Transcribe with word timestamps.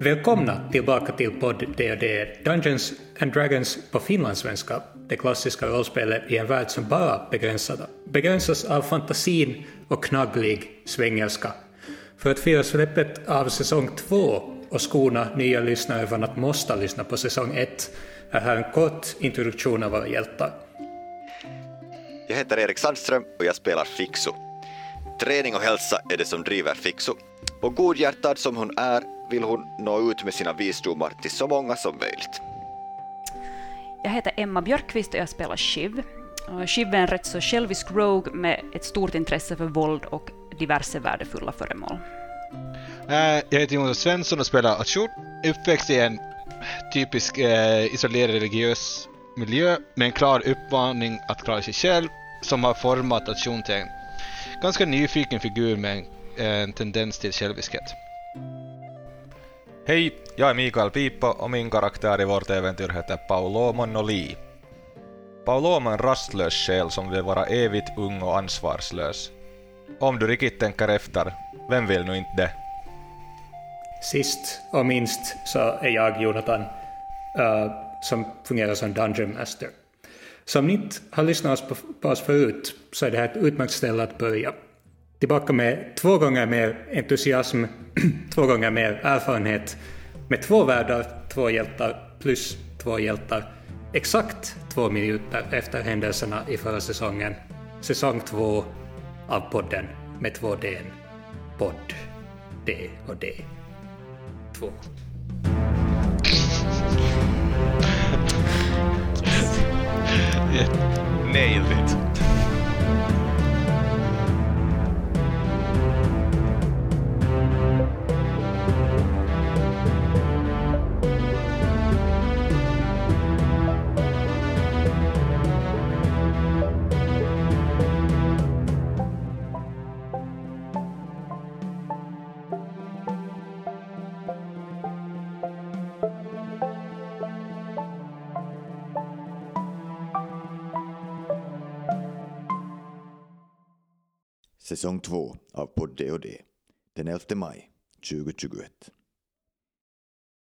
Välkomna 0.00 0.68
tillbaka 0.72 1.12
till 1.12 1.30
podd 1.30 1.64
D&D 1.76 2.36
Dungeons 2.44 2.92
and 3.20 3.32
Dragons 3.32 3.78
på 3.90 4.00
finlandssvenska, 4.00 4.82
det 5.08 5.16
klassiska 5.16 5.66
rollspelet 5.66 6.22
i 6.28 6.36
en 6.36 6.46
värld 6.46 6.70
som 6.70 6.88
bara 6.88 7.26
begränsas 8.06 8.64
av 8.64 8.82
fantasin 8.82 9.64
och 9.88 10.04
knagglig 10.04 10.82
svengelska. 10.84 11.52
För 12.16 12.30
att 12.30 12.40
fira 12.40 12.62
släppet 12.62 13.28
av 13.28 13.48
säsong 13.48 13.90
två 13.96 14.42
och 14.68 14.80
skona 14.80 15.28
nya 15.36 15.60
lyssnare 15.60 16.06
från 16.06 16.24
att 16.24 16.36
måste 16.36 16.76
lyssna 16.76 17.04
på 17.04 17.16
säsong 17.16 17.56
ett 17.56 17.90
är 18.30 18.40
här 18.40 18.56
en 18.56 18.72
kort 18.72 19.06
introduktion 19.18 19.82
av 19.82 19.90
våra 19.90 20.08
hjältar. 20.08 20.50
Jag 22.28 22.36
heter 22.36 22.58
Erik 22.58 22.78
Sandström 22.78 23.24
och 23.38 23.44
jag 23.44 23.54
spelar 23.54 23.84
Fixu. 23.84 24.30
Träning 25.24 25.54
och 25.54 25.60
hälsa 25.60 26.00
är 26.10 26.16
det 26.16 26.24
som 26.24 26.42
driver 26.42 26.74
Fixu. 26.74 27.12
Och 27.60 27.74
godhjärtad 27.74 28.38
som 28.38 28.56
hon 28.56 28.78
är 28.78 29.02
vill 29.30 29.42
hon 29.42 29.66
nå 29.78 30.10
ut 30.10 30.24
med 30.24 30.34
sina 30.34 30.52
visdomar 30.52 31.12
till 31.22 31.30
så 31.30 31.48
många 31.48 31.76
som 31.76 31.98
möjligt. 31.98 32.40
Jag 34.04 34.10
heter 34.10 34.32
Emma 34.36 34.62
Björkqvist 34.62 35.14
och 35.14 35.20
jag 35.20 35.28
spelar 35.28 35.56
Shiv. 35.56 36.02
Shiv 36.66 36.94
är 36.94 36.98
en 36.98 37.06
rätt 37.06 37.26
så 37.26 37.40
självisk 37.40 37.90
rogue 37.90 38.32
med 38.32 38.60
ett 38.74 38.84
stort 38.84 39.14
intresse 39.14 39.56
för 39.56 39.64
våld 39.64 40.04
och 40.04 40.30
diverse 40.58 40.98
värdefulla 40.98 41.52
föremål. 41.52 41.98
Eh, 43.08 43.42
jag 43.50 43.60
heter 43.60 43.74
Jonas 43.74 43.98
Svensson 43.98 44.40
och 44.40 44.46
spelar 44.46 44.80
Ashur. 44.80 45.08
Uppväxt 45.46 45.90
i 45.90 45.98
en 45.98 46.20
typisk 46.94 47.38
eh, 47.38 47.94
isolerad 47.94 48.30
religiös 48.30 49.08
miljö 49.36 49.76
med 49.94 50.06
en 50.06 50.12
klar 50.12 50.42
uppmaning 50.48 51.18
att 51.28 51.42
klara 51.42 51.62
sig 51.62 51.74
själv 51.74 52.08
som 52.40 52.64
har 52.64 52.74
format 52.74 53.28
Ashur 53.28 53.62
till 53.62 53.74
en 53.74 54.01
ganska 54.62 54.86
nyfiken 54.86 55.40
figur 55.40 55.76
med 55.76 55.98
en, 55.98 56.46
en 56.46 56.72
tendens 56.72 57.18
till 57.18 57.32
själviskhet. 57.32 57.94
Hej, 59.86 60.14
jag 60.36 60.50
är 60.50 60.54
Mikael 60.54 60.90
Piippo 60.90 61.26
och 61.26 61.50
min 61.50 61.70
karaktär 61.70 62.20
i 62.20 62.24
vårt 62.24 62.50
äventyr 62.50 62.88
heter 62.88 63.16
Paulomo 63.16 63.86
Noli. 63.86 64.36
Paulomo 65.44 65.90
är 65.90 65.92
en 65.92 65.98
rastlös 65.98 66.54
själ 66.54 66.90
som 66.90 67.10
vill 67.10 67.22
vara 67.22 67.46
evigt 67.46 67.88
ung 67.96 68.22
och 68.22 68.38
ansvarslös. 68.38 69.30
Om 70.00 70.18
du 70.18 70.26
riktigt 70.26 70.60
tänker 70.60 70.88
efter, 70.88 71.32
vem 71.70 71.86
vill 71.86 72.04
nu 72.04 72.16
inte 72.16 72.30
det? 72.36 72.50
Sist 74.02 74.60
och 74.72 74.86
minst 74.86 75.36
så 75.44 75.58
är 75.58 75.88
jag 75.88 76.22
Jonathan, 76.22 76.60
uh, 76.60 77.72
som 78.00 78.26
fungerar 78.44 78.74
som 78.74 78.92
Dungeon 78.92 79.34
Master. 79.34 79.68
Så 80.44 80.58
om 80.58 80.66
ni 80.66 80.72
inte 80.72 80.96
har 81.10 81.22
lyssnat 81.22 81.72
på 82.00 82.08
oss 82.08 82.20
förut 82.20 82.74
så 82.92 83.06
är 83.06 83.10
det 83.10 83.18
här 83.18 83.24
ett 83.24 83.36
utmärkt 83.36 83.72
ställe 83.72 84.02
att 84.02 84.18
börja. 84.18 84.52
Tillbaka 85.18 85.52
med 85.52 85.96
två 85.96 86.18
gånger 86.18 86.46
mer 86.46 86.88
entusiasm, 86.92 87.64
två 88.34 88.46
gånger 88.46 88.70
mer 88.70 89.00
erfarenhet, 89.02 89.76
med 90.28 90.42
två 90.42 90.64
världar, 90.64 91.06
två 91.34 91.50
hjältar 91.50 92.16
plus 92.20 92.56
två 92.82 92.98
hjältar, 92.98 93.52
exakt 93.92 94.56
två 94.74 94.90
minuter 94.90 95.46
efter 95.50 95.82
händelserna 95.82 96.42
i 96.48 96.56
förra 96.56 96.80
säsongen. 96.80 97.34
Säsong 97.80 98.20
två 98.20 98.64
av 99.28 99.40
podden 99.40 99.84
med 100.20 100.34
två 100.34 100.54
D. 100.54 100.78
Podd. 101.58 101.94
D 102.66 102.90
och 103.08 103.16
D. 103.16 103.44
Två. 104.58 104.72
Nailed 111.32 111.64
it. 111.72 112.31
Säsong 144.72 145.00
2 145.00 145.36
av 145.52 145.66
Podd 145.66 145.96
D&D 145.96 146.42
den 146.94 147.08
11 147.08 147.34
maj 147.34 147.70
2021. 148.10 148.90